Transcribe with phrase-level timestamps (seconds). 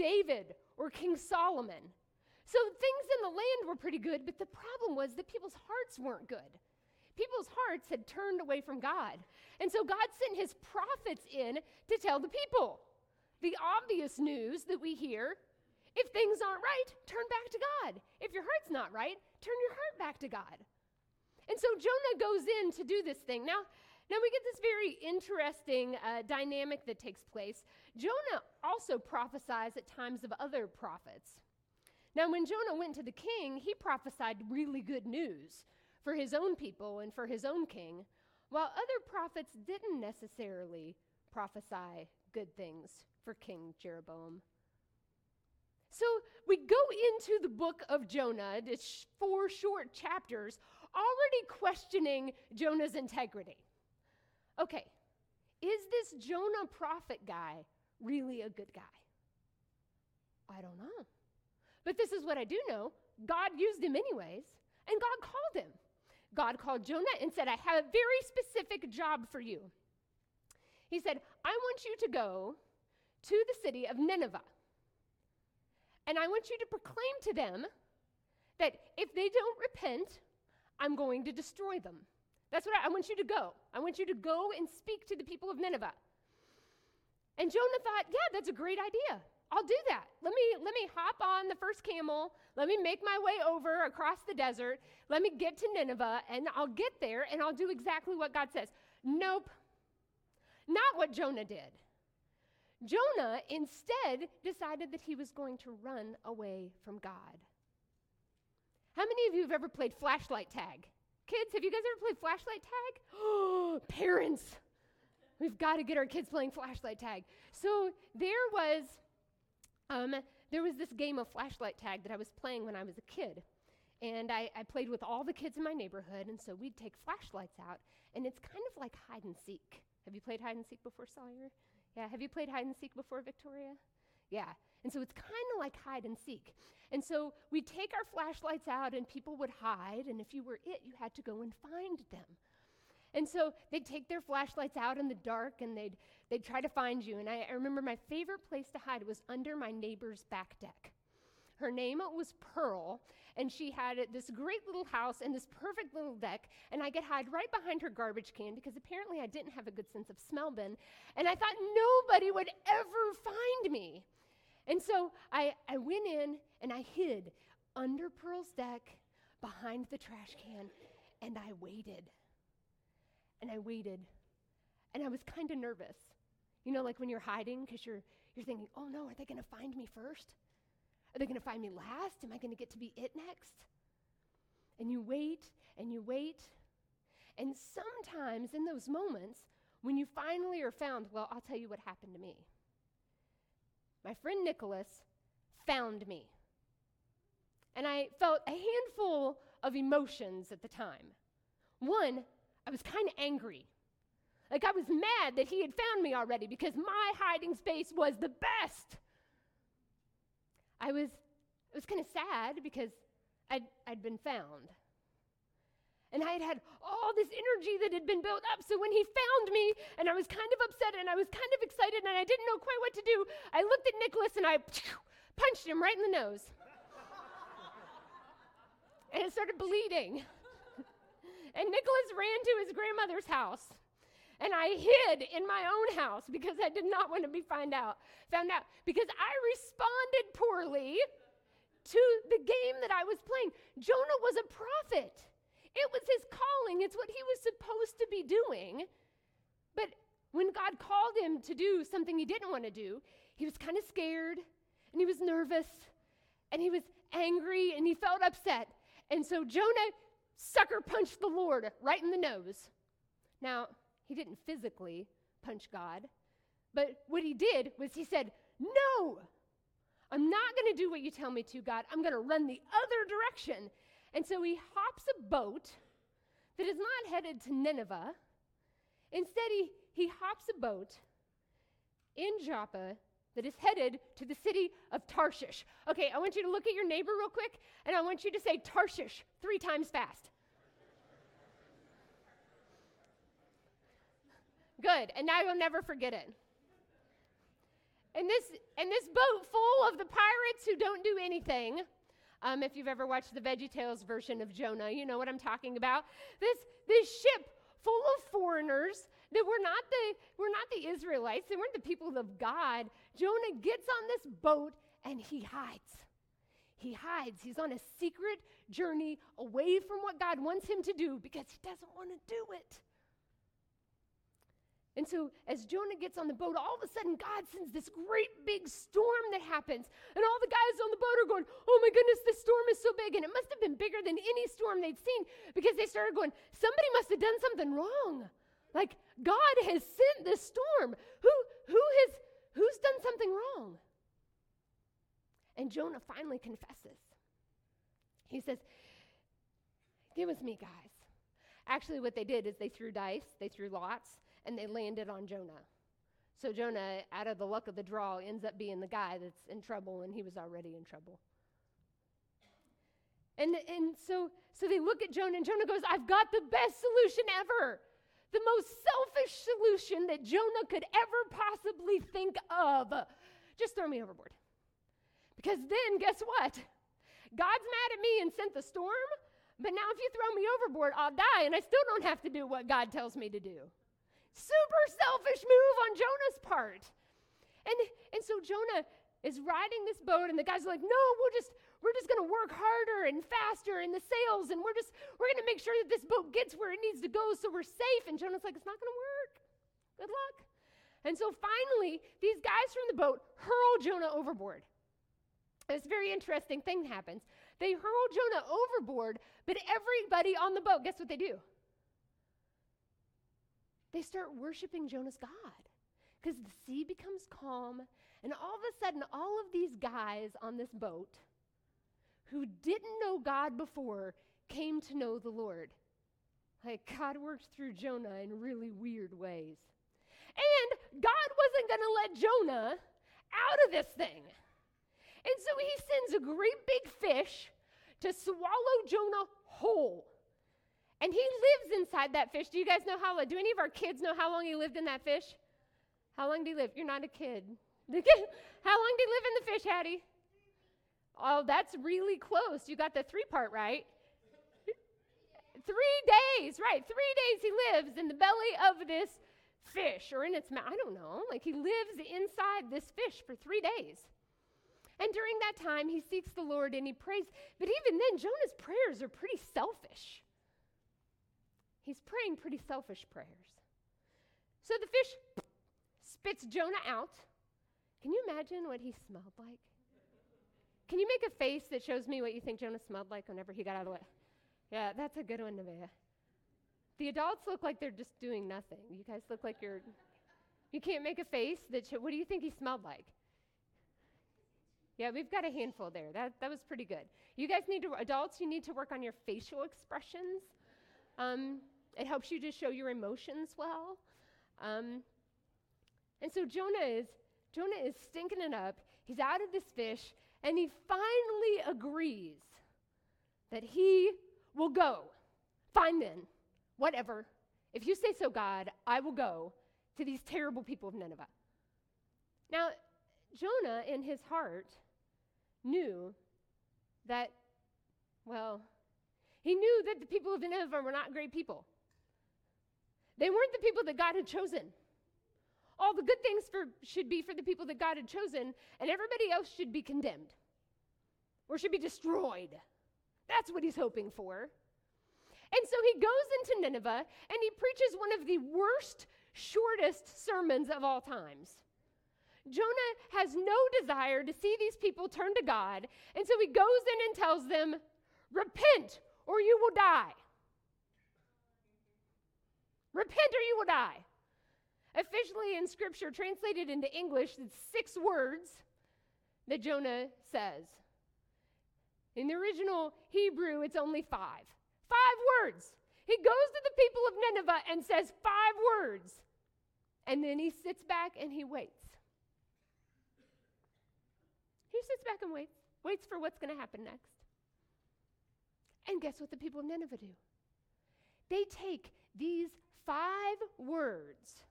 [0.00, 1.92] David or King Solomon.
[2.46, 5.98] So things in the land were pretty good, but the problem was that people's hearts
[5.98, 6.56] weren't good.
[7.16, 9.18] People's hearts had turned away from God.
[9.60, 11.56] And so God sent his prophets in
[11.88, 12.80] to tell the people
[13.42, 15.36] the obvious news that we hear
[15.96, 18.00] if things aren't right, turn back to God.
[18.20, 20.58] If your heart's not right, turn your heart back to God.
[21.48, 23.44] And so Jonah goes in to do this thing.
[23.44, 23.66] Now,
[24.10, 27.64] now we get this very interesting uh, dynamic that takes place.
[27.96, 31.40] Jonah also prophesies at times of other prophets.
[32.16, 35.64] Now, when Jonah went to the king, he prophesied really good news
[36.02, 38.04] for his own people and for his own king,
[38.48, 40.96] while other prophets didn't necessarily
[41.32, 42.90] prophesy good things
[43.24, 44.42] for King Jeroboam.
[45.90, 46.04] So
[46.48, 46.76] we go
[47.12, 50.58] into the book of Jonah, it's four short chapters,
[50.94, 53.56] already questioning Jonah's integrity.
[54.60, 54.84] Okay,
[55.62, 57.64] is this Jonah prophet guy
[58.00, 58.80] really a good guy?
[60.48, 61.06] I don't know.
[61.84, 62.92] But this is what I do know
[63.26, 64.44] God used him anyways,
[64.88, 65.72] and God called him.
[66.34, 69.60] God called Jonah and said, I have a very specific job for you.
[70.88, 72.54] He said, I want you to go
[73.28, 74.40] to the city of Nineveh.
[76.06, 77.66] And I want you to proclaim to them
[78.58, 80.20] that if they don't repent,
[80.78, 81.96] I'm going to destroy them.
[82.50, 83.54] That's what I, I, want you to go.
[83.72, 85.92] I want you to go and speak to the people of Nineveh.
[87.38, 89.20] And Jonah thought, yeah, that's a great idea.
[89.52, 90.04] I'll do that.
[90.22, 92.32] Let me let me hop on the first camel.
[92.56, 94.78] Let me make my way over across the desert.
[95.08, 98.48] Let me get to Nineveh and I'll get there and I'll do exactly what God
[98.52, 98.68] says.
[99.02, 99.50] Nope.
[100.68, 101.80] Not what Jonah did.
[102.84, 107.12] Jonah instead decided that he was going to run away from God.
[108.96, 110.86] How many of you have ever played flashlight tag?
[111.30, 113.88] Kids, have you guys ever played flashlight tag?
[113.88, 114.42] Parents,
[115.38, 117.22] we've got to get our kids playing flashlight tag.
[117.52, 118.82] So there was,
[119.90, 120.16] um,
[120.50, 123.02] there was this game of flashlight tag that I was playing when I was a
[123.02, 123.42] kid.
[124.02, 126.94] And I, I played with all the kids in my neighborhood, and so we'd take
[127.04, 127.78] flashlights out,
[128.16, 129.82] and it's kind of like hide and seek.
[130.06, 131.50] Have you played hide and seek before, Sawyer?
[131.96, 133.74] Yeah, have you played hide and seek before, Victoria?
[134.30, 134.54] Yeah.
[134.82, 136.54] And so it's kind of like hide and seek.
[136.92, 140.58] And so we'd take our flashlights out and people would hide, and if you were
[140.64, 142.36] it, you had to go and find them.
[143.14, 145.96] And so they'd take their flashlights out in the dark and they'd,
[146.30, 147.18] they'd try to find you.
[147.18, 150.92] And I, I remember my favorite place to hide was under my neighbor's back deck.
[151.56, 153.02] Her name was Pearl,
[153.36, 156.48] and she had this great little house and this perfect little deck.
[156.72, 159.70] And I could hide right behind her garbage can because apparently I didn't have a
[159.70, 160.76] good sense of smell bin.
[161.16, 161.54] And I thought
[162.08, 164.04] nobody would ever find me.
[164.66, 167.32] And so I, I went in and I hid
[167.76, 168.82] under Pearl's deck
[169.40, 170.66] behind the trash can,
[171.22, 172.10] and I waited.
[173.42, 174.00] And I waited.
[174.94, 175.96] And I was kind of nervous.
[176.64, 178.02] You know, like when you're hiding because you're,
[178.34, 180.34] you're thinking, oh no, are they going to find me first?
[181.14, 182.22] Are they going to find me last?
[182.22, 183.64] Am I going to get to be it next?
[184.78, 185.46] And you wait
[185.78, 186.42] and you wait.
[187.38, 189.40] And sometimes in those moments,
[189.82, 192.36] when you finally are found, well, I'll tell you what happened to me.
[194.04, 195.04] My friend Nicholas
[195.66, 196.26] found me.
[197.76, 201.14] And I felt a handful of emotions at the time.
[201.80, 202.24] One,
[202.66, 203.66] I was kind of angry.
[204.50, 208.14] Like I was mad that he had found me already because my hiding space was
[208.20, 208.96] the best.
[210.80, 212.90] I was, it was kind of sad because
[213.50, 214.70] I'd, I'd been found.
[216.12, 218.66] And I had had all this energy that had been built up.
[218.66, 221.52] So when he found me, and I was kind of upset and I was kind
[221.54, 223.16] of excited and I didn't know quite what to do,
[223.54, 224.58] I looked at Nicholas and I
[225.38, 226.42] punched him right in the nose.
[229.14, 230.22] and it started bleeding.
[231.56, 233.70] and Nicholas ran to his grandmother's house.
[234.40, 237.74] And I hid in my own house because I did not want to be find
[237.74, 237.98] out,
[238.32, 240.96] found out because I responded poorly
[241.92, 242.00] to
[242.30, 243.52] the game that I was playing.
[243.78, 245.29] Jonah was a prophet.
[245.74, 246.82] It was his calling.
[246.82, 248.86] It's what he was supposed to be doing.
[249.76, 249.90] But
[250.32, 253.00] when God called him to do something he didn't want to do,
[253.34, 254.38] he was kind of scared
[254.92, 255.66] and he was nervous
[256.52, 256.82] and he was
[257.12, 258.68] angry and he felt upset.
[259.10, 259.90] And so Jonah
[260.36, 262.70] sucker punched the Lord right in the nose.
[263.42, 263.66] Now,
[264.06, 265.06] he didn't physically
[265.42, 266.02] punch God,
[266.74, 269.18] but what he did was he said, No,
[270.12, 271.84] I'm not going to do what you tell me to, God.
[271.90, 273.70] I'm going to run the other direction.
[274.14, 275.70] And so he hops a boat
[276.58, 278.12] that is not headed to Nineveh.
[279.12, 280.96] Instead, he, he hops a boat
[282.16, 282.96] in Joppa
[283.36, 285.64] that is headed to the city of Tarshish.
[285.88, 288.30] Okay, I want you to look at your neighbor real quick, and I want you
[288.32, 290.30] to say Tarshish three times fast.
[294.82, 295.12] Good.
[295.16, 296.28] And now you'll never forget it.
[298.14, 298.44] And this,
[298.76, 301.80] and this boat full of the pirates who don't do anything.
[302.42, 305.38] Um, if you've ever watched the Veggie Tales version of Jonah, you know what I'm
[305.38, 306.04] talking about.
[306.40, 306.58] This,
[306.88, 307.50] this ship
[307.82, 312.16] full of foreigners that were not the were not the Israelites, they weren't the people
[312.16, 312.86] of God.
[313.16, 314.72] Jonah gets on this boat
[315.04, 315.98] and he hides.
[316.76, 317.40] He hides.
[317.42, 318.40] He's on a secret
[318.70, 322.42] journey away from what God wants him to do because he doesn't want to do
[322.54, 322.80] it.
[324.96, 327.88] And so, as Jonah gets on the boat, all of a sudden, God sends this
[327.88, 329.86] great big storm that happens.
[330.16, 332.82] And all the guys on the boat are going, Oh my goodness, this storm is
[332.82, 333.14] so big.
[333.14, 335.22] And it must have been bigger than any storm they'd seen
[335.54, 338.28] because they started going, Somebody must have done something wrong.
[338.74, 340.98] Like, God has sent this storm.
[341.22, 341.34] Who,
[341.70, 342.10] who has,
[342.58, 343.78] who's done something wrong?
[345.56, 346.98] And Jonah finally confesses.
[348.26, 348.58] He says,
[350.16, 350.94] Give us me, guys.
[351.68, 355.26] Actually, what they did is they threw dice, they threw lots, and they landed on
[355.26, 355.62] Jonah.
[356.40, 359.42] So Jonah, out of the luck of the draw, ends up being the guy that's
[359.48, 361.18] in trouble, and he was already in trouble.
[363.36, 366.80] And, and so, so they look at Jonah, and Jonah goes, I've got the best
[366.80, 367.80] solution ever.
[368.32, 372.92] The most selfish solution that Jonah could ever possibly think of.
[373.58, 374.30] Just throw me overboard.
[375.36, 376.52] Because then, guess what?
[377.36, 379.08] God's mad at me and sent the storm,
[379.58, 382.30] but now if you throw me overboard, I'll die, and I still don't have to
[382.30, 383.68] do what God tells me to do.
[384.34, 386.84] Super selfish move on Jonah's part.
[387.66, 387.76] And,
[388.14, 388.86] and so Jonah
[389.20, 391.52] is riding this boat, and the guys are like, no, we'll just,
[391.84, 395.44] we're just gonna work harder and faster in the sails, and we're just, we're gonna
[395.44, 398.04] make sure that this boat gets where it needs to go so we're safe.
[398.08, 399.34] And Jonah's like, it's not gonna work.
[400.00, 400.36] Good luck.
[401.04, 404.64] And so finally, these guys from the boat hurl Jonah overboard.
[405.68, 407.22] This very interesting thing happens.
[407.60, 411.38] They hurl Jonah overboard, but everybody on the boat, guess what they do?
[413.92, 415.30] They start worshiping Jonah's God
[416.20, 417.82] because the sea becomes calm.
[418.22, 421.18] And all of a sudden, all of these guys on this boat
[422.26, 424.14] who didn't know God before
[424.48, 425.70] came to know the Lord.
[426.64, 429.56] Like God worked through Jonah in really weird ways.
[430.36, 434.22] And God wasn't going to let Jonah out of this thing.
[435.24, 437.50] And so he sends a great big fish
[438.00, 440.06] to swallow Jonah whole.
[441.00, 442.48] And he lives inside that fish.
[442.48, 444.76] Do you guys know how, do any of our kids know how long he lived
[444.76, 445.24] in that fish?
[446.16, 446.70] How long did he live?
[446.76, 447.44] You're not a kid.
[447.90, 450.02] how long did he live in the fish, Hattie?
[451.22, 452.66] Oh, that's really close.
[452.66, 453.84] You got the three part right.
[455.66, 456.84] three days, right.
[456.86, 459.10] Three days he lives in the belly of this
[459.64, 460.64] fish or in its mouth.
[460.66, 461.22] I don't know.
[461.30, 463.96] Like he lives inside this fish for three days.
[464.98, 467.24] And during that time, he seeks the Lord and he prays.
[467.58, 470.22] But even then, Jonah's prayers are pretty selfish.
[471.84, 473.60] He's praying pretty selfish prayers.
[474.62, 475.44] So the fish
[476.02, 477.10] spits Jonah out.
[478.02, 479.58] Can you imagine what he smelled like?
[480.88, 483.52] Can you make a face that shows me what you think Jonah smelled like whenever
[483.52, 484.06] he got out of the way?
[484.70, 485.88] Yeah, that's a good one, Nevaeh.
[486.98, 488.78] The adults look like they're just doing nothing.
[488.90, 489.80] You guys look like you're.
[490.72, 491.86] You can't make a face that.
[491.86, 493.06] Sh- what do you think he smelled like?
[495.00, 496.12] Yeah, we've got a handful there.
[496.12, 497.08] That, that was pretty good.
[497.36, 500.42] You guys need to, adults, you need to work on your facial expressions.
[501.20, 501.58] Um,
[501.98, 503.98] it helps you to show your emotions well.
[504.60, 505.02] Um,
[506.22, 507.06] and so Jonah is
[507.54, 508.80] Jonah is stinking it up.
[509.04, 512.40] He's out of this fish, and he finally agrees
[513.50, 514.12] that he
[514.54, 515.04] will go.
[515.74, 516.22] Fine then,
[516.78, 517.26] whatever.
[517.74, 519.52] If you say so, God, I will go
[519.96, 521.26] to these terrible people of Nineveh.
[522.50, 522.68] Now,
[523.38, 524.76] Jonah, in his heart,
[525.64, 526.14] knew
[527.06, 527.30] that,
[528.24, 528.62] well,
[529.42, 531.64] he knew that the people of Nineveh were not great people.
[533.18, 534.72] They weren't the people that God had chosen.
[535.78, 538.90] All the good things for, should be for the people that God had chosen, and
[538.90, 540.34] everybody else should be condemned
[541.48, 542.50] or should be destroyed.
[543.28, 544.50] That's what he's hoping for.
[545.52, 550.68] And so he goes into Nineveh and he preaches one of the worst, shortest sermons
[550.70, 551.58] of all times.
[552.48, 556.82] Jonah has no desire to see these people turn to God, and so he goes
[556.92, 557.74] in and tells them,
[558.32, 560.12] Repent, or you will die.
[562.92, 563.98] Repent or you will die.
[564.96, 568.50] Officially in Scripture, translated into English, it's six words
[569.46, 570.66] that Jonah says.
[572.16, 574.42] In the original Hebrew, it's only five.
[574.88, 575.70] Five words.
[576.06, 579.12] He goes to the people of Nineveh and says five words.
[580.08, 581.86] And then he sits back and he waits.
[584.72, 587.09] He sits back and waits, waits for what's going to happen next.
[588.88, 590.08] And guess what the people of Nineveh do?
[591.28, 592.48] They take these
[592.86, 594.42] five words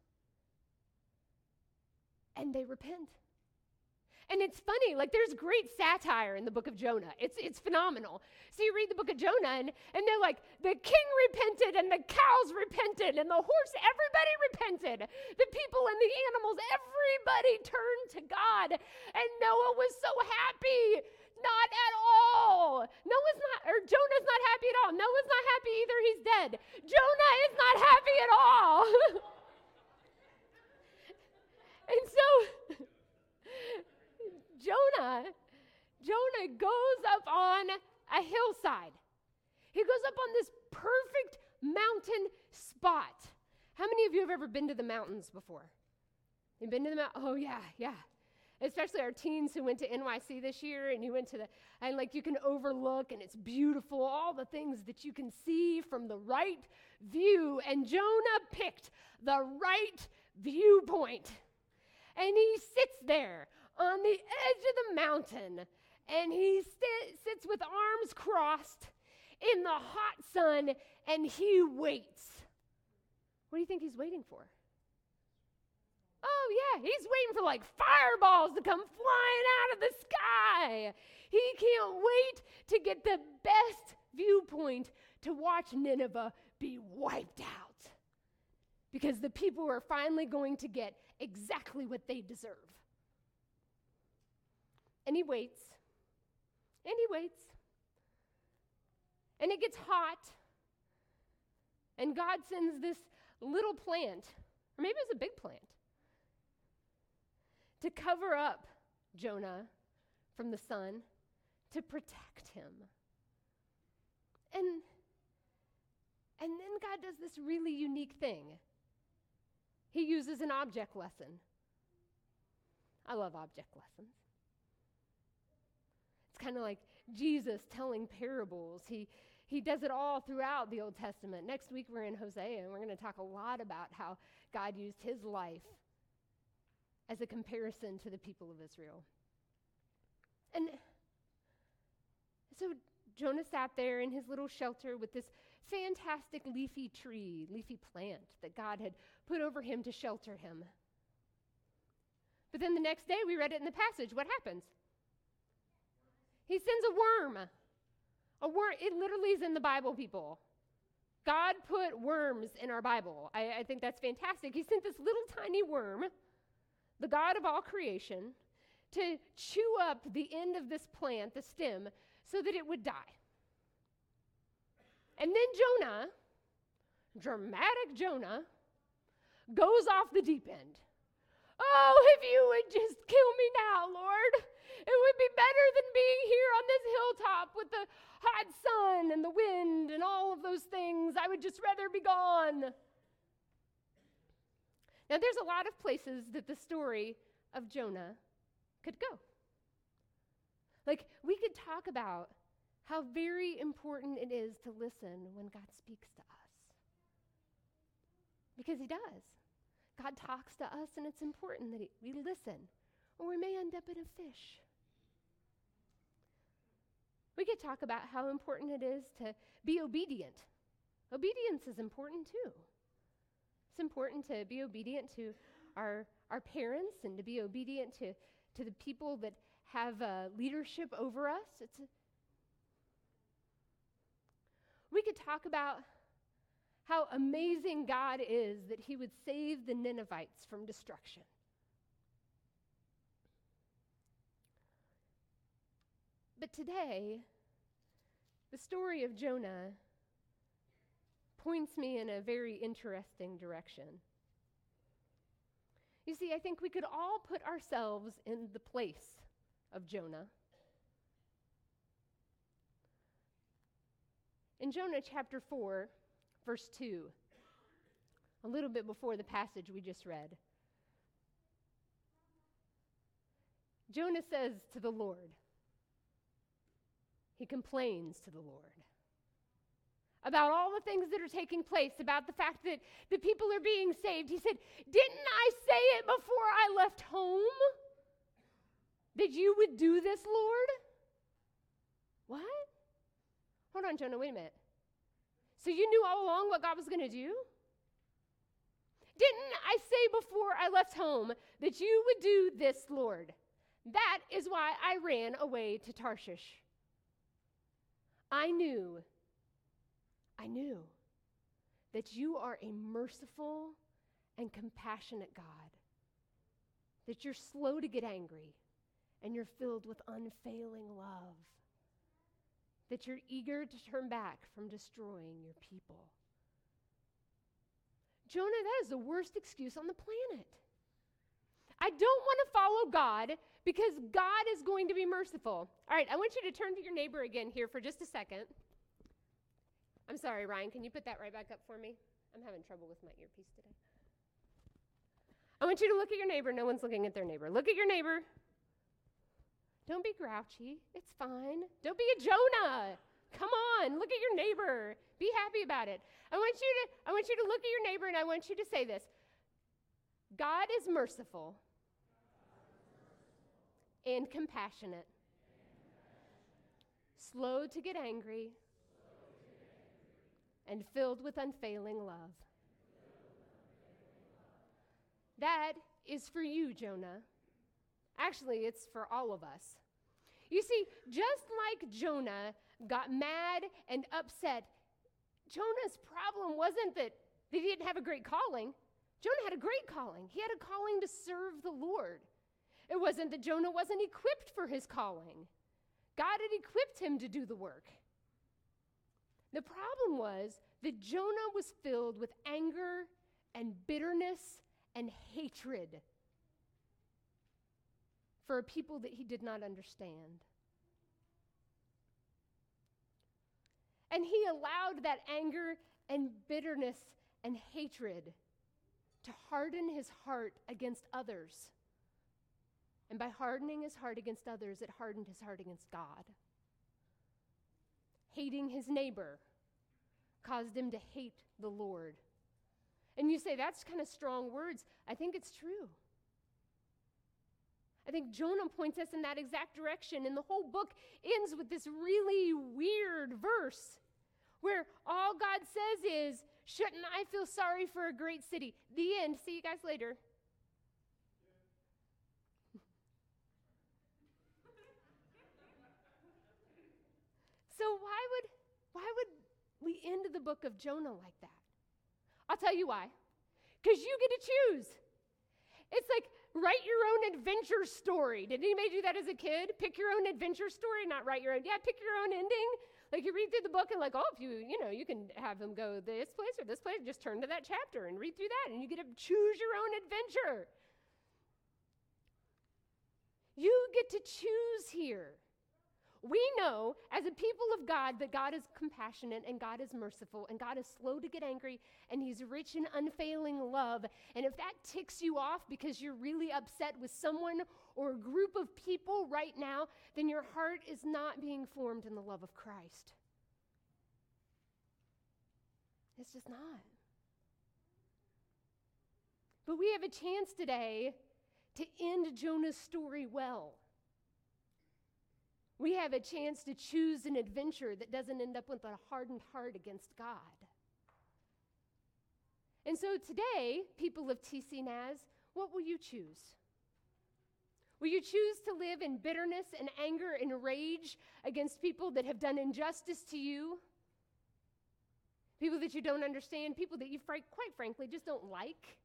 [2.35, 3.09] and they repent.
[4.29, 7.09] And it's funny, like there's great satire in the book of Jonah.
[7.17, 8.21] It's, it's phenomenal.
[8.53, 11.89] So you read the book of Jonah, and, and they're like, the king repented, and
[11.89, 14.99] the cows repented, and the horse, everybody repented.
[15.09, 18.69] The people and the animals, everybody turned to God.
[18.77, 21.09] And Noah was so happy.
[21.39, 22.83] Not at all.
[22.83, 24.91] Noah's not, or Jonah's not happy at all.
[24.91, 25.97] Noah's not happy either.
[26.03, 26.51] He's dead.
[26.83, 28.83] Jonah is not happy at all.
[31.91, 32.27] and so,
[34.65, 35.31] Jonah,
[36.03, 38.95] Jonah goes up on a hillside.
[39.71, 43.15] He goes up on this perfect mountain spot.
[43.73, 45.69] How many of you have ever been to the mountains before?
[46.59, 47.21] You've been to the mountain?
[47.23, 47.95] Oh, yeah, yeah.
[48.61, 51.47] Especially our teens who went to NYC this year and you went to the,
[51.81, 55.81] and like you can overlook and it's beautiful, all the things that you can see
[55.81, 56.67] from the right
[57.09, 57.61] view.
[57.67, 58.91] And Jonah picked
[59.23, 60.07] the right
[60.41, 61.31] viewpoint.
[62.17, 63.47] And he sits there
[63.77, 65.65] on the edge of the mountain
[66.09, 68.89] and he sit, sits with arms crossed
[69.53, 70.71] in the hot sun
[71.07, 72.31] and he waits.
[73.49, 74.45] What do you think he's waiting for?
[76.23, 80.93] Oh, yeah, he's waiting for like fireballs to come flying out of the sky.
[81.29, 87.91] He can't wait to get the best viewpoint to watch Nineveh be wiped out.
[88.91, 92.55] Because the people are finally going to get exactly what they deserve.
[95.05, 95.59] And he waits.
[96.85, 97.37] And he waits.
[99.39, 100.17] And it gets hot.
[101.97, 102.97] And God sends this
[103.41, 104.25] little plant,
[104.77, 105.59] or maybe it's a big plant,
[107.81, 108.67] to cover up
[109.15, 109.65] Jonah
[110.35, 111.01] from the sun,
[111.73, 112.71] to protect him.
[114.53, 114.65] And,
[116.41, 118.45] and then God does this really unique thing.
[119.91, 121.39] He uses an object lesson.
[123.07, 124.13] I love object lessons
[126.29, 126.77] It's kind of like
[127.15, 128.83] Jesus telling parables.
[128.87, 129.07] He,
[129.47, 131.47] he does it all throughout the Old Testament.
[131.47, 134.17] Next week, we're in Hosea, and we're going to talk a lot about how
[134.53, 135.63] God used his life
[137.09, 139.03] as a comparison to the people of Israel.
[140.53, 140.69] And
[142.57, 142.73] so
[143.17, 145.25] Jonah sat there in his little shelter with this
[145.69, 148.93] fantastic leafy tree, leafy plant that God had
[149.27, 150.63] put over him to shelter him.
[152.51, 154.13] But then the next day, we read it in the passage.
[154.13, 154.63] What happens?
[156.47, 157.37] He sends a worm.
[158.41, 160.39] A worm, it literally is in the Bible, people.
[161.25, 163.29] God put worms in our Bible.
[163.35, 164.53] I, I think that's fantastic.
[164.53, 166.05] He sent this little tiny worm,
[167.09, 168.33] God of all creation,
[168.91, 171.89] to chew up the end of this plant, the stem,
[172.29, 173.13] so that it would die.
[175.17, 176.07] And then Jonah,
[177.19, 178.41] dramatic Jonah,
[179.53, 180.77] goes off the deep end.
[181.59, 184.33] Oh, if you would just kill me now, Lord.
[184.79, 187.85] It would be better than being here on this hilltop with the
[188.21, 191.15] hot sun and the wind and all of those things.
[191.19, 192.71] I would just rather be gone.
[195.09, 197.15] Now, there's a lot of places that the story
[197.55, 198.13] of Jonah
[198.83, 199.17] could go.
[200.85, 202.29] Like, we could talk about
[202.85, 206.49] how very important it is to listen when God speaks to us.
[208.57, 209.23] Because He does.
[210.01, 212.67] God talks to us, and it's important that we listen,
[213.17, 214.61] or we may end up in a fish.
[217.37, 219.33] We could talk about how important it is to
[219.65, 220.43] be obedient.
[221.13, 222.51] Obedience is important too.
[223.71, 225.33] It's important to be obedient to
[225.77, 228.13] our, our parents and to be obedient to,
[228.55, 229.33] to the people that
[229.71, 231.47] have uh, leadership over us.
[231.61, 231.83] It's a,
[234.91, 235.77] we could talk about
[236.85, 241.21] how amazing God is that he would save the Ninevites from destruction.
[246.39, 247.19] But today,
[248.51, 249.73] the story of Jonah
[251.43, 253.85] points me in a very interesting direction.
[256.05, 259.21] You see, I think we could all put ourselves in the place
[259.73, 260.25] of Jonah.
[264.59, 265.89] In Jonah chapter 4,
[266.45, 267.05] verse 2,
[268.43, 270.35] a little bit before the passage we just read,
[273.91, 275.29] Jonah says to the Lord,
[277.37, 278.71] he complains to the Lord
[280.25, 283.61] about all the things that are taking place, about the fact that the people are
[283.61, 284.29] being saved.
[284.29, 284.57] He said,
[284.91, 287.41] Didn't I say it before I left home
[289.15, 290.69] that you would do this, Lord?
[292.27, 292.41] What?
[293.73, 294.53] Hold on, Jonah, wait a minute.
[295.63, 297.33] So you knew all along what God was going to do?
[299.17, 303.33] Didn't I say before I left home that you would do this, Lord?
[303.85, 306.61] That is why I ran away to Tarshish.
[308.31, 308.99] I knew,
[310.39, 310.77] I knew
[311.93, 313.71] that you are a merciful
[314.37, 315.45] and compassionate God,
[317.07, 318.55] that you're slow to get angry
[319.21, 321.35] and you're filled with unfailing love,
[322.89, 326.05] that you're eager to turn back from destroying your people.
[328.29, 330.47] Jonah, that is the worst excuse on the planet.
[331.81, 335.69] I don't want to follow God because God is going to be merciful.
[335.89, 338.05] All right, I want you to turn to your neighbor again here for just a
[338.05, 338.45] second.
[340.09, 341.95] I'm sorry, Ryan, can you put that right back up for me?
[342.33, 343.75] I'm having trouble with my earpiece today.
[345.61, 346.51] I want you to look at your neighbor.
[346.51, 347.49] No one's looking at their neighbor.
[347.51, 348.21] Look at your neighbor.
[349.87, 350.79] Don't be grouchy.
[350.95, 351.61] It's fine.
[351.83, 352.97] Don't be a Jonah.
[353.37, 353.49] Come
[353.81, 354.95] on, look at your neighbor.
[355.19, 356.01] Be happy about it.
[356.31, 358.49] I want you to I want you to look at your neighbor and I want
[358.49, 359.03] you to say this.
[360.37, 361.55] God is merciful
[364.05, 365.05] and compassionate.
[367.17, 368.51] Slow to get angry
[370.69, 372.31] and filled with unfailing love.
[375.39, 375.73] That
[376.05, 377.21] is for you, Jonah.
[378.17, 379.77] Actually, it's for all of us.
[380.49, 382.53] You see, just like Jonah
[382.87, 384.65] got mad and upset,
[385.49, 387.11] Jonah's problem wasn't that
[387.51, 388.73] he didn't have a great calling.
[389.21, 390.27] Jonah had a great calling.
[390.31, 392.21] He had a calling to serve the Lord.
[392.89, 395.47] It wasn't that Jonah wasn't equipped for his calling,
[396.17, 397.89] God had equipped him to do the work.
[399.53, 403.05] The problem was that Jonah was filled with anger
[403.55, 404.61] and bitterness
[404.95, 406.01] and hatred
[408.45, 410.43] for a people that he did not understand.
[414.11, 415.75] And he allowed that anger
[416.09, 416.97] and bitterness
[417.43, 418.33] and hatred
[419.23, 421.51] to harden his heart against others.
[423.09, 426.25] And by hardening his heart against others, it hardened his heart against God.
[428.39, 429.37] Hating his neighbor
[430.43, 432.15] caused him to hate the Lord.
[433.17, 434.85] And you say, that's kind of strong words.
[435.09, 435.89] I think it's true.
[438.07, 440.25] I think Jonah points us in that exact direction.
[440.25, 440.93] And the whole book
[441.25, 443.99] ends with this really weird verse
[444.61, 448.73] where all God says is, Shouldn't I feel sorry for a great city?
[448.95, 449.35] The end.
[449.43, 450.15] See you guys later.
[457.79, 458.45] So why would
[458.91, 459.31] why would
[459.79, 461.55] we end the book of Jonah like that?
[462.49, 463.07] I'll tell you why.
[463.81, 464.87] Because you get to choose.
[465.95, 468.45] It's like write your own adventure story.
[468.45, 469.71] Did anybody do that as a kid?
[469.79, 471.61] Pick your own adventure story, not write your own.
[471.63, 472.69] Yeah, pick your own ending.
[473.13, 475.31] Like you read through the book and like, oh, if you, you know, you can
[475.35, 478.35] have them go this place or this place, just turn to that chapter and read
[478.35, 480.67] through that and you get to choose your own adventure.
[483.55, 485.39] You get to choose here.
[486.21, 490.47] We know as a people of God that God is compassionate and God is merciful
[490.49, 491.79] and God is slow to get angry
[492.11, 494.05] and He's rich in unfailing love.
[494.35, 497.61] And if that ticks you off because you're really upset with someone
[497.95, 502.15] or a group of people right now, then your heart is not being formed in
[502.15, 503.13] the love of Christ.
[506.19, 506.81] It's just not.
[509.65, 511.13] But we have a chance today
[511.75, 513.75] to end Jonah's story well
[515.79, 519.39] we have a chance to choose an adventure that doesn't end up with a hardened
[519.53, 520.27] heart against God.
[522.85, 525.17] And so today, people of TC Naz,
[525.53, 526.39] what will you choose?
[528.01, 532.39] Will you choose to live in bitterness and anger and rage against people that have
[532.39, 533.79] done injustice to you?
[535.59, 538.97] People that you don't understand, people that you, quite frankly, just don't like?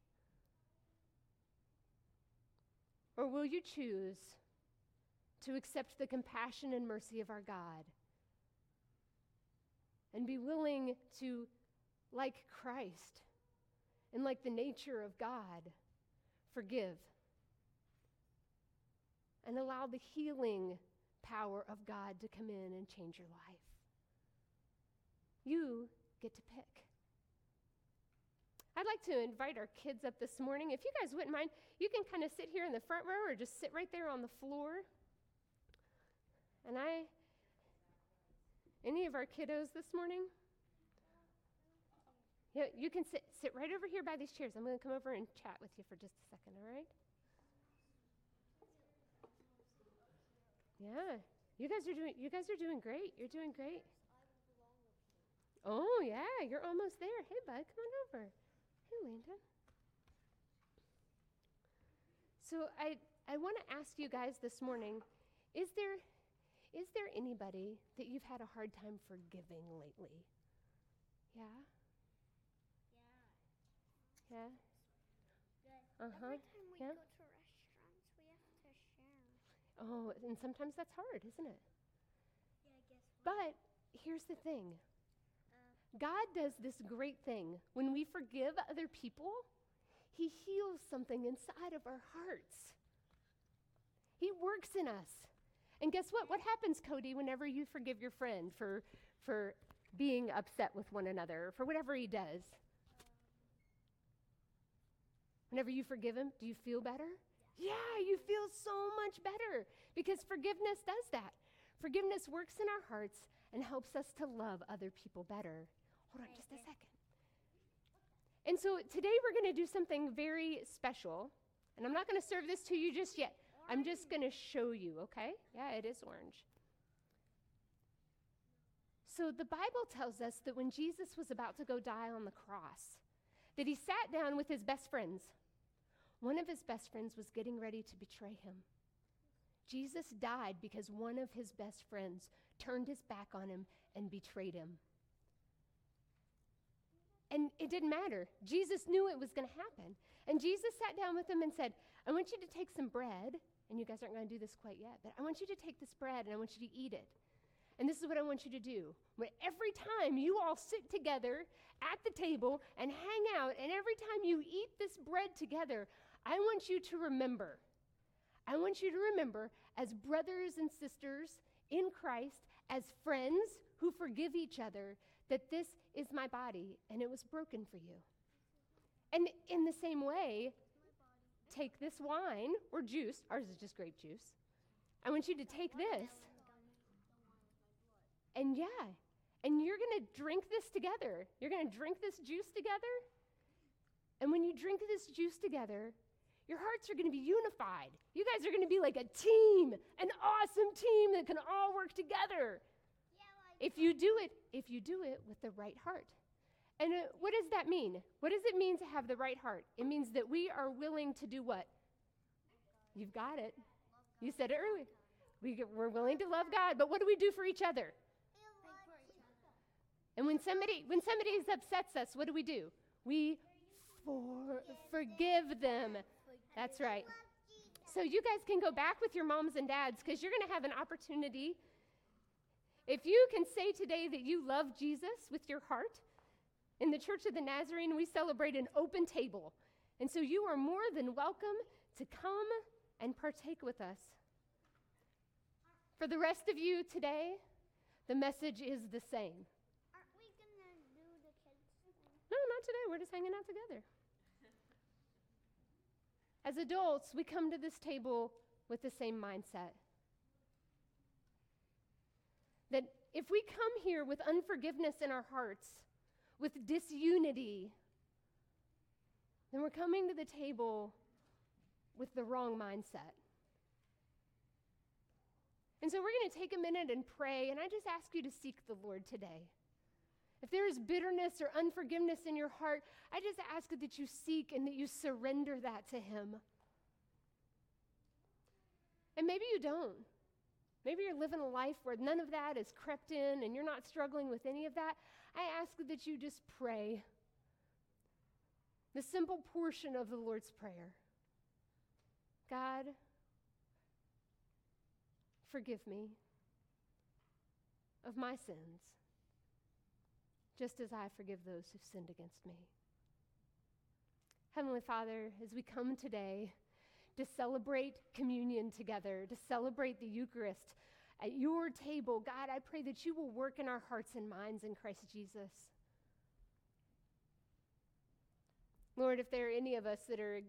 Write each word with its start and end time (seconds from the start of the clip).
Or 3.17 3.27
will 3.27 3.45
you 3.45 3.61
choose 3.61 4.17
to 5.45 5.55
accept 5.55 5.97
the 5.97 6.07
compassion 6.07 6.73
and 6.73 6.87
mercy 6.87 7.21
of 7.21 7.29
our 7.29 7.41
God 7.41 7.85
and 10.13 10.25
be 10.25 10.37
willing 10.37 10.95
to, 11.19 11.47
like 12.11 12.35
Christ 12.61 13.21
and 14.13 14.23
like 14.23 14.43
the 14.43 14.49
nature 14.49 15.01
of 15.01 15.17
God, 15.17 15.71
forgive 16.53 16.97
and 19.45 19.57
allow 19.57 19.85
the 19.85 19.99
healing 20.15 20.77
power 21.21 21.65
of 21.69 21.85
God 21.85 22.19
to 22.21 22.27
come 22.27 22.49
in 22.49 22.73
and 22.73 22.87
change 22.87 23.19
your 23.19 23.27
life. 23.27 23.59
You 25.43 25.87
get 26.21 26.33
to 26.35 26.41
pick. 26.55 26.83
I'd 28.77 28.85
like 28.85 29.03
to 29.05 29.23
invite 29.23 29.57
our 29.57 29.69
kids 29.81 30.03
up 30.03 30.19
this 30.19 30.39
morning. 30.39 30.71
If 30.71 30.81
you 30.83 30.91
guys 31.01 31.13
wouldn't 31.13 31.31
mind, 31.31 31.49
you 31.79 31.87
can 31.89 32.03
kind 32.11 32.23
of 32.23 32.31
sit 32.35 32.49
here 32.51 32.65
in 32.65 32.73
the 32.73 32.79
front 32.79 33.05
row 33.05 33.31
or 33.31 33.35
just 33.35 33.59
sit 33.59 33.71
right 33.73 33.87
there 33.91 34.09
on 34.09 34.21
the 34.21 34.27
floor. 34.39 34.83
And 36.67 36.77
I, 36.77 37.05
any 38.83 39.05
of 39.05 39.13
our 39.13 39.25
kiddos 39.25 39.73
this 39.73 39.93
morning? 39.93 40.25
Yeah, 42.55 42.71
you 42.75 42.89
can 42.89 43.03
sit, 43.03 43.23
sit 43.29 43.53
right 43.55 43.69
over 43.69 43.85
here 43.85 44.01
by 44.01 44.15
these 44.17 44.31
chairs. 44.31 44.53
I'm 44.57 44.63
going 44.63 44.77
to 44.77 44.81
come 44.81 44.93
over 44.93 45.13
and 45.13 45.27
chat 45.43 45.57
with 45.61 45.71
you 45.77 45.83
for 45.87 45.95
just 45.95 46.15
a 46.17 46.25
second, 46.31 46.57
all 46.57 46.65
right? 46.65 46.87
Yeah, 50.79 51.21
you 51.57 51.69
guys 51.69 51.87
are 51.87 51.93
doing. 51.93 52.13
You 52.19 52.29
guys 52.29 52.49
are 52.51 52.59
doing 52.59 52.79
great. 52.79 53.13
You're 53.17 53.31
doing 53.31 53.53
great. 53.55 53.81
Oh 55.65 56.03
yeah, 56.05 56.45
you're 56.47 56.63
almost 56.65 56.99
there. 56.99 57.23
Hey, 57.29 57.39
bud, 57.47 57.63
come 57.63 57.79
on 57.79 57.93
over. 58.05 58.23
Hey, 58.91 58.99
Landon. 59.07 59.39
So 62.43 62.67
I 62.77 62.97
I 63.31 63.37
want 63.37 63.57
to 63.57 63.73
ask 63.73 63.97
you 63.97 64.09
guys 64.09 64.35
this 64.43 64.61
morning 64.61 65.01
is 65.55 65.69
there, 65.75 65.95
is 66.75 66.87
there 66.93 67.07
anybody 67.15 67.79
that 67.97 68.07
you've 68.07 68.23
had 68.27 68.41
a 68.41 68.45
hard 68.53 68.73
time 68.73 68.99
forgiving 69.07 69.63
lately? 69.79 70.25
Yeah? 71.35 71.43
Yeah. 74.29 74.49
Yeah? 75.63 75.79
Good. 75.99 76.05
Uh-huh. 76.05 76.25
Every 76.25 76.39
time 76.51 76.67
we 76.69 76.77
Yeah. 76.79 76.87
go 76.87 76.93
to 76.93 77.15
restaurants, 77.17 77.47
we 78.19 78.25
have 78.27 78.41
to 78.61 78.69
share. 78.95 79.31
Oh, 79.79 80.11
and 80.23 80.37
sometimes 80.37 80.75
that's 80.75 80.91
hard, 80.95 81.23
isn't 81.25 81.47
it? 81.47 81.59
Yeah, 82.63 82.71
I 82.71 82.81
guess. 82.89 82.99
what? 83.23 83.35
But 83.35 83.55
here's 84.03 84.23
the 84.25 84.35
thing 84.35 84.79
Uh, 85.53 85.97
God 85.97 86.27
does 86.33 86.57
this 86.57 86.81
great 86.81 87.19
thing. 87.25 87.61
When 87.73 87.93
we 87.93 88.03
forgive 88.03 88.55
other 88.69 88.87
people, 88.87 89.31
He 90.17 90.29
heals 90.29 90.79
something 90.89 91.25
inside 91.25 91.73
of 91.73 91.85
our 91.85 92.01
hearts. 92.13 92.75
He 94.17 94.31
works 94.31 94.75
in 94.75 94.87
us. 94.87 95.27
And 95.81 95.91
guess 95.91 96.07
what? 96.11 96.29
What 96.29 96.39
happens, 96.41 96.81
Cody, 96.87 97.13
whenever 97.13 97.45
you 97.45 97.65
forgive 97.65 98.01
your 98.01 98.11
friend 98.11 98.51
for, 98.57 98.83
for 99.25 99.55
being 99.97 100.31
upset 100.31 100.71
with 100.75 100.91
one 100.91 101.07
another, 101.07 101.53
for 101.57 101.65
whatever 101.65 101.95
he 101.95 102.07
does? 102.07 102.41
Whenever 105.51 105.69
you 105.69 105.83
forgive 105.83 106.15
him, 106.15 106.31
do 106.39 106.45
you 106.45 106.55
feel 106.65 106.81
better? 106.81 107.07
Yeah, 107.57 107.71
you 108.05 108.17
feel 108.17 108.47
so 108.51 108.71
much 109.03 109.23
better 109.23 109.65
because 109.95 110.19
forgiveness 110.27 110.83
does 110.85 111.05
that. 111.11 111.31
Forgiveness 111.79 112.27
works 112.31 112.55
in 112.59 112.67
our 112.67 112.83
hearts 112.89 113.19
and 113.53 113.63
helps 113.63 113.95
us 113.95 114.07
to 114.17 114.25
love 114.25 114.63
other 114.69 114.91
people 114.91 115.23
better. 115.23 115.67
Hold 116.11 116.27
on 116.27 116.35
just 116.35 116.51
a 116.51 116.57
second. 116.57 116.91
And 118.47 118.59
so 118.59 118.77
today 118.91 119.15
we're 119.23 119.41
going 119.41 119.53
to 119.53 119.59
do 119.59 119.65
something 119.65 120.11
very 120.13 120.59
special. 120.63 121.31
And 121.77 121.85
I'm 121.85 121.93
not 121.93 122.07
going 122.07 122.19
to 122.21 122.27
serve 122.27 122.47
this 122.47 122.61
to 122.63 122.75
you 122.75 122.93
just 122.93 123.17
yet. 123.17 123.35
I'm 123.69 123.83
just 123.83 124.09
going 124.09 124.21
to 124.21 124.31
show 124.31 124.71
you, 124.71 124.95
okay? 125.03 125.31
Yeah, 125.53 125.71
it 125.71 125.85
is 125.85 125.97
orange. 126.05 126.45
So 129.15 129.31
the 129.31 129.45
Bible 129.45 129.85
tells 129.89 130.21
us 130.21 130.41
that 130.45 130.57
when 130.57 130.71
Jesus 130.71 131.17
was 131.17 131.31
about 131.31 131.57
to 131.57 131.65
go 131.65 131.79
die 131.79 132.11
on 132.13 132.25
the 132.25 132.31
cross, 132.31 132.99
that 133.57 133.67
he 133.67 133.75
sat 133.75 134.11
down 134.11 134.35
with 134.35 134.47
his 134.47 134.61
best 134.61 134.89
friends. 134.89 135.23
One 136.19 136.37
of 136.37 136.47
his 136.47 136.63
best 136.63 136.91
friends 136.91 137.15
was 137.17 137.29
getting 137.29 137.59
ready 137.59 137.83
to 137.83 137.95
betray 137.95 138.37
him. 138.43 138.55
Jesus 139.67 140.07
died 140.21 140.57
because 140.61 140.89
one 140.89 141.17
of 141.17 141.31
his 141.31 141.51
best 141.51 141.85
friends 141.89 142.29
turned 142.59 142.87
his 142.87 143.01
back 143.09 143.27
on 143.33 143.49
him 143.49 143.65
and 143.95 144.11
betrayed 144.11 144.53
him. 144.53 144.69
And 147.31 147.49
it 147.59 147.69
didn't 147.69 147.89
matter. 147.89 148.27
Jesus 148.45 148.83
knew 148.87 149.09
it 149.09 149.19
was 149.19 149.31
going 149.31 149.47
to 149.47 149.53
happen. 149.53 149.95
And 150.27 150.39
Jesus 150.39 150.71
sat 150.77 150.95
down 150.97 151.15
with 151.15 151.29
him 151.29 151.41
and 151.41 151.51
said, 151.51 151.73
I 152.07 152.11
want 152.11 152.31
you 152.31 152.39
to 152.39 152.53
take 152.53 152.69
some 152.75 152.87
bread, 152.87 153.33
and 153.69 153.79
you 153.79 153.85
guys 153.85 153.99
aren't 154.01 154.13
going 154.13 154.27
to 154.27 154.33
do 154.33 154.39
this 154.39 154.57
quite 154.61 154.77
yet, 154.79 154.99
but 155.03 155.13
I 155.17 155.21
want 155.21 155.41
you 155.41 155.47
to 155.47 155.55
take 155.55 155.79
this 155.79 155.93
bread 155.97 156.25
and 156.25 156.33
I 156.33 156.37
want 156.37 156.51
you 156.57 156.67
to 156.67 156.73
eat 156.73 156.93
it. 156.93 157.07
And 157.79 157.89
this 157.89 158.01
is 158.01 158.07
what 158.07 158.17
I 158.17 158.21
want 158.21 158.45
you 158.45 158.51
to 158.51 158.59
do. 158.59 158.95
When 159.17 159.29
every 159.43 159.71
time 159.71 160.17
you 160.17 160.39
all 160.41 160.55
sit 160.55 160.89
together 160.89 161.45
at 161.81 161.99
the 162.05 162.11
table 162.11 162.61
and 162.77 162.89
hang 162.89 163.41
out, 163.41 163.51
and 163.61 163.71
every 163.71 163.95
time 163.95 164.23
you 164.23 164.39
eat 164.39 164.69
this 164.79 164.97
bread 165.05 165.35
together, 165.37 165.87
I 166.25 166.39
want 166.39 166.69
you 166.69 166.79
to 166.79 166.97
remember. 166.97 167.59
I 168.47 168.57
want 168.57 168.81
you 168.81 168.91
to 168.91 168.97
remember, 169.11 169.51
as 169.77 169.93
brothers 169.93 170.53
and 170.57 170.69
sisters 170.71 171.41
in 171.71 171.89
Christ, 171.89 172.45
as 172.69 172.83
friends 173.03 173.59
who 173.77 173.91
forgive 173.91 174.35
each 174.35 174.59
other, 174.59 174.95
that 175.29 175.49
this 175.49 175.67
is 175.93 176.07
my 176.13 176.27
body 176.27 176.77
and 176.89 177.01
it 177.01 177.09
was 177.09 177.23
broken 177.23 177.65
for 177.69 177.77
you. 177.77 177.95
And 179.11 179.27
in 179.49 179.65
the 179.65 179.73
same 179.73 180.03
way, 180.03 180.51
take 181.53 181.79
this 181.79 181.95
wine 181.99 182.51
or 182.71 182.81
juice, 182.81 183.23
ours 183.29 183.49
is 183.49 183.57
just 183.59 183.75
grape 183.75 183.97
juice. 184.01 184.35
I 185.05 185.09
want 185.09 185.27
you 185.27 185.35
to 185.37 185.45
take 185.45 185.75
this. 185.77 186.09
And 188.35 188.57
yeah, 188.57 188.65
and 189.43 189.63
you're 189.63 189.77
going 189.77 190.01
to 190.01 190.21
drink 190.21 190.45
this 190.49 190.65
together. 190.73 191.27
You're 191.39 191.51
going 191.51 191.69
to 191.69 191.77
drink 191.77 191.97
this 192.01 192.17
juice 192.17 192.49
together. 192.55 192.93
And 194.19 194.31
when 194.31 194.43
you 194.43 194.57
drink 194.57 194.81
this 194.87 195.05
juice 195.07 195.37
together, 195.37 195.93
your 196.47 196.57
hearts 196.57 196.89
are 196.89 196.95
going 196.95 197.05
to 197.05 197.11
be 197.11 197.21
unified. 197.21 197.89
You 198.13 198.25
guys 198.25 198.45
are 198.45 198.51
going 198.51 198.63
to 198.63 198.69
be 198.69 198.79
like 198.79 198.95
a 198.95 199.05
team, 199.17 199.73
an 200.01 200.09
awesome 200.17 200.73
team 200.75 201.13
that 201.13 201.27
can 201.27 201.37
all 201.37 201.73
work 201.73 201.93
together. 201.93 202.61
If 203.59 203.77
you 203.77 203.93
do 203.93 204.17
it, 204.21 204.31
if 204.53 204.69
you 204.69 204.81
do 204.81 205.03
it 205.05 205.21
with 205.27 205.41
the 205.41 205.51
right 205.51 205.75
heart. 205.83 206.05
And 206.79 206.91
uh, 206.91 206.97
what 207.19 207.33
does 207.33 207.49
that 207.51 207.67
mean? 207.67 208.01
What 208.19 208.31
does 208.31 208.41
it 208.45 208.57
mean 208.57 208.77
to 208.79 208.85
have 208.93 209.07
the 209.07 209.15
right 209.15 209.37
heart? 209.37 209.63
It 209.77 209.85
means 209.85 210.11
that 210.11 210.29
we 210.29 210.49
are 210.49 210.69
willing 210.69 211.13
to 211.15 211.27
do 211.27 211.41
what? 211.43 211.65
You've 212.93 213.13
got 213.13 213.39
it. 213.39 213.53
You 214.21 214.31
said 214.31 214.51
it 214.51 214.57
earlier. 214.59 214.85
We, 215.41 215.63
we're 215.75 215.89
willing 215.89 216.17
to 216.19 216.27
love 216.27 216.47
God, 216.51 216.77
but 216.77 216.89
what 216.89 216.99
do 216.99 217.05
we 217.05 217.15
do 217.15 217.31
for 217.31 217.45
each 217.45 217.61
other? 217.61 217.93
And 220.17 220.25
when 220.25 220.39
somebody 220.39 220.85
when 220.87 221.01
somebody 221.01 221.31
upsets 221.51 221.95
us, 221.95 222.15
what 222.15 222.25
do 222.25 222.33
we 222.33 222.41
do? 222.41 222.71
We 223.03 223.37
for, 224.05 224.61
forgive 224.89 225.59
them. 225.61 225.97
That's 226.55 226.79
right. 226.79 227.05
So 227.93 228.01
you 228.01 228.21
guys 228.21 228.43
can 228.47 228.59
go 228.59 228.71
back 228.71 229.01
with 229.01 229.13
your 229.13 229.25
moms 229.25 229.55
and 229.55 229.67
dads 229.67 230.01
because 230.03 230.21
you're 230.21 230.31
going 230.31 230.47
to 230.47 230.53
have 230.53 230.63
an 230.63 230.71
opportunity. 230.79 231.55
If 232.87 233.05
you 233.05 233.27
can 233.33 233.43
say 233.45 233.71
today 233.71 234.07
that 234.09 234.21
you 234.21 234.45
love 234.45 234.77
Jesus 234.77 235.27
with 235.31 235.41
your 235.49 235.59
heart, 235.67 235.99
in 236.79 236.91
the 236.91 236.97
Church 236.97 237.25
of 237.25 237.33
the 237.33 237.41
Nazarene, 237.41 237.95
we 237.95 238.05
celebrate 238.05 238.55
an 238.55 238.67
open 238.75 239.05
table. 239.05 239.53
And 239.99 240.09
so 240.09 240.19
you 240.19 240.43
are 240.43 240.57
more 240.57 240.83
than 240.93 241.15
welcome 241.15 241.57
to 241.97 242.05
come 242.05 242.47
and 242.99 243.15
partake 243.17 243.61
with 243.63 243.79
us. 243.79 243.99
For 245.97 246.07
the 246.07 246.17
rest 246.17 246.49
of 246.49 246.57
you 246.57 246.83
today, 246.83 247.35
the 248.07 248.15
message 248.15 248.61
is 248.61 248.81
the 248.91 248.99
same. 248.99 249.47
Aren't 249.95 250.11
we 250.19 250.27
gonna 250.35 250.75
do 250.93 251.07
the 251.23 251.31
kids 251.47 251.63
thing? 252.03 252.13
No, 252.29 252.37
not 252.53 252.63
today. 252.65 252.83
We're 252.89 252.99
just 252.99 253.11
hanging 253.11 253.31
out 253.37 253.47
together. 253.47 253.81
As 256.43 256.57
adults, 256.57 257.15
we 257.15 257.23
come 257.23 257.49
to 257.51 257.57
this 257.57 257.79
table 257.79 258.33
with 258.69 258.81
the 258.81 258.91
same 258.91 259.15
mindset. 259.15 259.73
That 262.69 262.83
if 263.13 263.29
we 263.31 263.41
come 263.47 263.71
here 263.83 264.03
with 264.03 264.19
unforgiveness 264.27 264.95
in 265.01 265.11
our 265.11 265.25
hearts, 265.31 265.69
with 266.39 266.53
disunity, 266.65 267.71
then 269.51 269.61
we're 269.61 269.69
coming 269.69 270.07
to 270.07 270.13
the 270.13 270.25
table 270.25 270.93
with 271.97 272.13
the 272.15 272.23
wrong 272.23 272.59
mindset. 272.59 273.15
And 275.81 275.91
so 275.91 275.99
we're 275.99 276.11
going 276.19 276.29
to 276.31 276.39
take 276.39 276.53
a 276.57 276.59
minute 276.59 276.89
and 276.89 277.03
pray, 277.17 277.49
and 277.49 277.59
I 277.59 277.67
just 277.67 277.85
ask 277.87 278.13
you 278.13 278.23
to 278.23 278.31
seek 278.31 278.55
the 278.67 278.75
Lord 278.83 279.05
today. 279.05 279.47
If 280.41 280.51
there 280.51 280.67
is 280.67 280.79
bitterness 280.79 281.41
or 281.41 281.49
unforgiveness 281.57 282.19
in 282.27 282.35
your 282.35 282.49
heart, 282.49 282.83
I 283.13 283.19
just 283.19 283.39
ask 283.55 283.69
that 283.69 283.97
you 283.97 284.05
seek 284.07 284.51
and 284.51 284.67
that 284.67 284.73
you 284.73 284.87
surrender 284.87 285.57
that 285.61 285.87
to 285.89 285.99
Him. 285.99 286.35
And 289.17 289.25
maybe 289.25 289.45
you 289.53 289.59
don't. 289.61 290.05
Maybe 290.85 291.03
you're 291.03 291.19
living 291.19 291.39
a 291.39 291.47
life 291.47 291.77
where 291.83 291.95
none 291.95 292.19
of 292.19 292.29
that 292.31 292.57
has 292.57 292.67
crept 292.71 293.11
in 293.11 293.43
and 293.43 293.55
you're 293.55 293.65
not 293.65 293.85
struggling 293.85 294.29
with 294.29 294.45
any 294.45 294.65
of 294.65 294.75
that. 294.75 294.93
I 295.35 295.41
ask 295.59 295.71
that 295.87 296.05
you 296.05 296.17
just 296.17 296.43
pray 296.59 297.03
the 298.93 299.01
simple 299.01 299.43
portion 299.51 299.95
of 299.95 300.09
the 300.09 300.15
Lord's 300.15 300.51
Prayer 300.59 300.91
God, 302.49 302.85
forgive 305.51 305.85
me 305.87 306.11
of 308.07 308.15
my 308.15 308.35
sins 308.35 308.81
just 310.57 310.79
as 310.79 310.93
I 310.93 311.07
forgive 311.17 311.39
those 311.45 311.63
who've 311.71 311.81
sinned 311.91 312.09
against 312.09 312.45
me. 312.45 312.53
Heavenly 314.55 314.79
Father, 314.79 315.31
as 315.43 315.53
we 315.53 315.63
come 315.63 315.97
today 315.97 316.53
to 317.17 317.25
celebrate 317.25 317.95
communion 318.13 318.71
together, 318.71 319.25
to 319.29 319.35
celebrate 319.47 319.99
the 319.99 320.07
Eucharist 320.07 320.75
at 321.23 321.33
your 321.37 321.69
table, 321.69 322.19
God, 322.19 322.49
I 322.53 322.59
pray 322.59 322.81
that 322.83 323.05
you 323.05 323.15
will 323.15 323.31
work 323.31 323.59
in 323.59 323.67
our 323.67 323.81
hearts 323.89 324.15
and 324.15 324.29
minds 324.29 324.63
in 324.63 324.75
Christ 324.75 325.01
Jesus. 325.11 325.51
Lord, 328.97 329.19
if 329.19 329.31
there 329.31 329.47
are 329.47 329.51
any 329.51 329.75
of 329.75 329.85
us 329.85 329.99
that 330.09 330.19
are, 330.19 330.41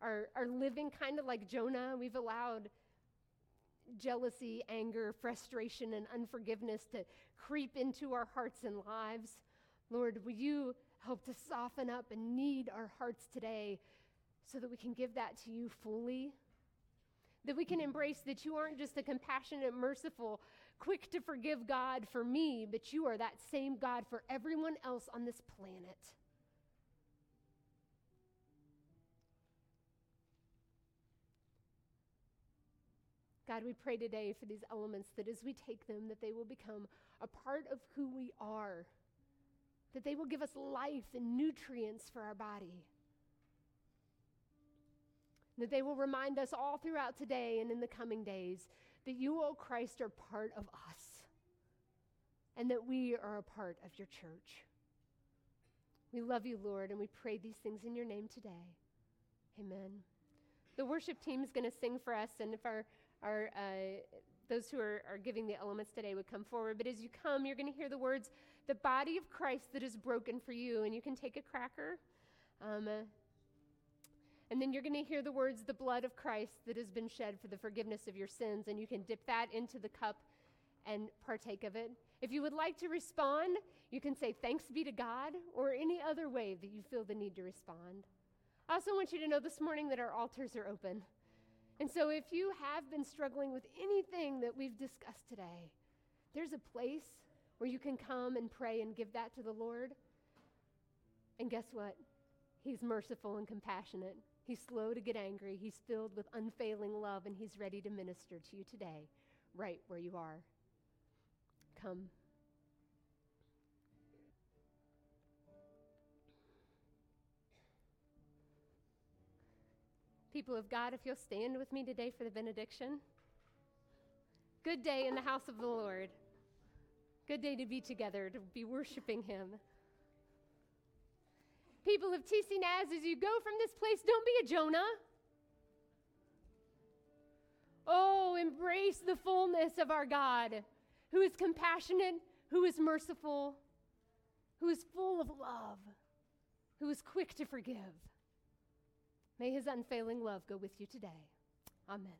are, 0.00 0.28
are 0.36 0.48
living 0.48 0.90
kind 0.90 1.18
of 1.18 1.26
like 1.26 1.48
Jonah, 1.48 1.94
we've 1.98 2.16
allowed 2.16 2.68
jealousy, 3.98 4.62
anger, 4.68 5.14
frustration, 5.20 5.94
and 5.94 6.06
unforgiveness 6.12 6.82
to 6.92 7.04
creep 7.36 7.76
into 7.76 8.12
our 8.12 8.28
hearts 8.34 8.64
and 8.64 8.76
lives. 8.86 9.38
Lord, 9.90 10.24
will 10.24 10.32
you 10.32 10.74
help 11.04 11.24
to 11.26 11.34
soften 11.48 11.90
up 11.90 12.06
and 12.10 12.36
knead 12.36 12.70
our 12.74 12.90
hearts 12.98 13.26
today 13.32 13.80
so 14.44 14.58
that 14.58 14.70
we 14.70 14.76
can 14.76 14.92
give 14.92 15.14
that 15.14 15.36
to 15.44 15.50
you 15.50 15.68
fully? 15.82 16.32
That 17.44 17.56
we 17.56 17.64
can 17.64 17.80
embrace 17.80 18.22
that 18.26 18.44
you 18.44 18.56
aren't 18.56 18.78
just 18.78 18.96
a 18.96 19.02
compassionate, 19.02 19.74
merciful, 19.74 20.40
quick 20.78 21.10
to 21.10 21.20
forgive 21.20 21.66
God 21.66 22.06
for 22.10 22.24
me, 22.24 22.66
but 22.70 22.92
you 22.92 23.06
are 23.06 23.18
that 23.18 23.34
same 23.50 23.76
God 23.76 24.04
for 24.08 24.22
everyone 24.28 24.74
else 24.84 25.08
on 25.14 25.24
this 25.24 25.40
planet. 25.56 25.98
God, 33.52 33.64
we 33.66 33.74
pray 33.74 33.96
today 33.96 34.34
for 34.38 34.46
these 34.46 34.64
elements 34.70 35.10
that 35.16 35.28
as 35.28 35.42
we 35.44 35.52
take 35.52 35.86
them, 35.86 36.08
that 36.08 36.20
they 36.22 36.32
will 36.32 36.44
become 36.44 36.88
a 37.20 37.26
part 37.26 37.66
of 37.70 37.80
who 37.94 38.08
we 38.08 38.30
are, 38.40 38.86
that 39.92 40.04
they 40.04 40.14
will 40.14 40.24
give 40.24 40.42
us 40.42 40.56
life 40.56 41.04
and 41.14 41.36
nutrients 41.36 42.04
for 42.10 42.22
our 42.22 42.34
body, 42.34 42.84
that 45.58 45.70
they 45.70 45.82
will 45.82 45.96
remind 45.96 46.38
us 46.38 46.52
all 46.52 46.78
throughout 46.78 47.16
today 47.16 47.60
and 47.60 47.70
in 47.70 47.80
the 47.80 47.86
coming 47.86 48.24
days 48.24 48.68
that 49.04 49.12
you, 49.12 49.42
O 49.42 49.54
Christ, 49.54 50.00
are 50.00 50.08
part 50.08 50.52
of 50.56 50.64
us 50.88 51.22
and 52.56 52.70
that 52.70 52.86
we 52.86 53.16
are 53.16 53.38
a 53.38 53.42
part 53.42 53.76
of 53.84 53.90
your 53.98 54.06
church. 54.06 54.64
We 56.12 56.20
love 56.20 56.44
you, 56.44 56.58
Lord, 56.62 56.90
and 56.90 56.98
we 56.98 57.08
pray 57.08 57.38
these 57.38 57.56
things 57.56 57.84
in 57.84 57.94
your 57.94 58.04
name 58.04 58.28
today. 58.32 58.66
Amen. 59.58 59.90
The 60.76 60.84
worship 60.84 61.20
team 61.20 61.42
is 61.42 61.50
going 61.50 61.70
to 61.70 61.76
sing 61.76 61.98
for 62.02 62.14
us, 62.14 62.30
and 62.40 62.52
if 62.52 62.64
our, 62.64 62.84
our 63.22 63.50
uh, 63.56 64.00
those 64.48 64.68
who 64.70 64.78
are, 64.78 65.02
are 65.08 65.18
giving 65.18 65.46
the 65.46 65.56
elements 65.56 65.90
today 65.90 66.14
would 66.14 66.30
come 66.30 66.44
forward. 66.44 66.76
But 66.76 66.86
as 66.86 67.00
you 67.00 67.08
come, 67.22 67.46
you're 67.46 67.56
going 67.56 67.72
to 67.72 67.76
hear 67.76 67.88
the 67.88 67.98
words, 67.98 68.30
the 68.66 68.74
body 68.74 69.16
of 69.16 69.30
Christ 69.30 69.72
that 69.72 69.82
is 69.82 69.96
broken 69.96 70.38
for 70.40 70.52
you. 70.52 70.82
And 70.84 70.94
you 70.94 71.00
can 71.00 71.16
take 71.16 71.36
a 71.36 71.42
cracker. 71.42 71.98
Um, 72.60 72.86
uh, 72.86 73.04
and 74.52 74.60
then 74.60 74.70
you're 74.70 74.82
going 74.82 74.92
to 74.92 75.02
hear 75.02 75.22
the 75.22 75.32
words, 75.32 75.62
the 75.64 75.72
blood 75.72 76.04
of 76.04 76.14
Christ 76.14 76.66
that 76.66 76.76
has 76.76 76.90
been 76.90 77.08
shed 77.08 77.40
for 77.40 77.48
the 77.48 77.56
forgiveness 77.56 78.06
of 78.06 78.14
your 78.14 78.28
sins. 78.28 78.68
And 78.68 78.78
you 78.78 78.86
can 78.86 79.00
dip 79.00 79.26
that 79.26 79.46
into 79.50 79.78
the 79.78 79.88
cup 79.88 80.16
and 80.84 81.08
partake 81.24 81.64
of 81.64 81.74
it. 81.74 81.90
If 82.20 82.30
you 82.30 82.42
would 82.42 82.52
like 82.52 82.76
to 82.80 82.88
respond, 82.88 83.56
you 83.90 83.98
can 83.98 84.14
say 84.14 84.36
thanks 84.42 84.64
be 84.64 84.84
to 84.84 84.92
God 84.92 85.32
or 85.54 85.72
any 85.72 86.02
other 86.06 86.28
way 86.28 86.58
that 86.60 86.68
you 86.68 86.82
feel 86.82 87.02
the 87.02 87.14
need 87.14 87.34
to 87.36 87.42
respond. 87.42 88.04
I 88.68 88.74
also 88.74 88.90
want 88.90 89.10
you 89.10 89.20
to 89.20 89.26
know 89.26 89.40
this 89.40 89.58
morning 89.58 89.88
that 89.88 89.98
our 89.98 90.12
altars 90.12 90.54
are 90.54 90.68
open. 90.68 91.00
And 91.80 91.90
so 91.90 92.10
if 92.10 92.24
you 92.30 92.52
have 92.60 92.90
been 92.90 93.06
struggling 93.06 93.54
with 93.54 93.64
anything 93.82 94.40
that 94.40 94.54
we've 94.54 94.76
discussed 94.76 95.30
today, 95.30 95.70
there's 96.34 96.52
a 96.52 96.58
place 96.58 97.06
where 97.56 97.70
you 97.70 97.78
can 97.78 97.96
come 97.96 98.36
and 98.36 98.50
pray 98.50 98.82
and 98.82 98.94
give 98.94 99.14
that 99.14 99.34
to 99.36 99.42
the 99.42 99.52
Lord. 99.52 99.92
And 101.40 101.50
guess 101.50 101.68
what? 101.72 101.96
He's 102.62 102.82
merciful 102.82 103.38
and 103.38 103.48
compassionate. 103.48 104.16
He's 104.44 104.60
slow 104.68 104.92
to 104.92 105.00
get 105.00 105.16
angry. 105.16 105.56
He's 105.60 105.80
filled 105.86 106.16
with 106.16 106.26
unfailing 106.34 106.92
love, 106.92 107.26
and 107.26 107.36
He's 107.36 107.58
ready 107.58 107.80
to 107.80 107.90
minister 107.90 108.36
to 108.50 108.56
you 108.56 108.64
today, 108.64 109.08
right 109.54 109.80
where 109.88 109.98
you 109.98 110.16
are 110.16 110.42
come. 111.82 111.98
People 120.32 120.56
of 120.56 120.70
God, 120.70 120.94
if 120.94 121.00
you'll 121.04 121.16
stand 121.16 121.58
with 121.58 121.70
me 121.72 121.84
today 121.84 122.10
for 122.16 122.24
the 122.24 122.30
benediction. 122.30 123.00
Good 124.64 124.82
day 124.82 125.06
in 125.06 125.14
the 125.14 125.20
house 125.20 125.48
of 125.48 125.58
the 125.58 125.66
Lord. 125.66 126.08
Good 127.28 127.42
day 127.42 127.54
to 127.56 127.66
be 127.66 127.80
together, 127.80 128.30
to 128.30 128.38
be 128.54 128.64
worshiping 128.64 129.22
Him. 129.22 129.48
People 131.84 132.12
of 132.14 132.24
TC 132.24 132.60
Naz, 132.60 132.92
as 132.96 133.04
you 133.04 133.16
go 133.16 133.32
from 133.42 133.54
this 133.58 133.72
place, 133.72 133.98
don't 134.06 134.24
be 134.24 134.32
a 134.44 134.46
Jonah. 134.46 134.78
Oh, 137.86 138.36
embrace 138.40 138.98
the 138.98 139.16
fullness 139.16 139.78
of 139.78 139.90
our 139.90 140.06
God 140.06 140.62
who 141.10 141.20
is 141.20 141.32
compassionate, 141.36 142.14
who 142.50 142.64
is 142.64 142.78
merciful, 142.78 143.56
who 144.60 144.68
is 144.68 144.84
full 144.94 145.20
of 145.20 145.28
love, 145.28 145.78
who 146.78 146.88
is 146.90 147.02
quick 147.02 147.34
to 147.34 147.44
forgive. 147.44 147.76
May 149.40 149.50
his 149.50 149.66
unfailing 149.66 150.22
love 150.22 150.42
go 150.46 150.56
with 150.56 150.78
you 150.78 150.86
today. 150.86 151.26
Amen. 151.90 152.12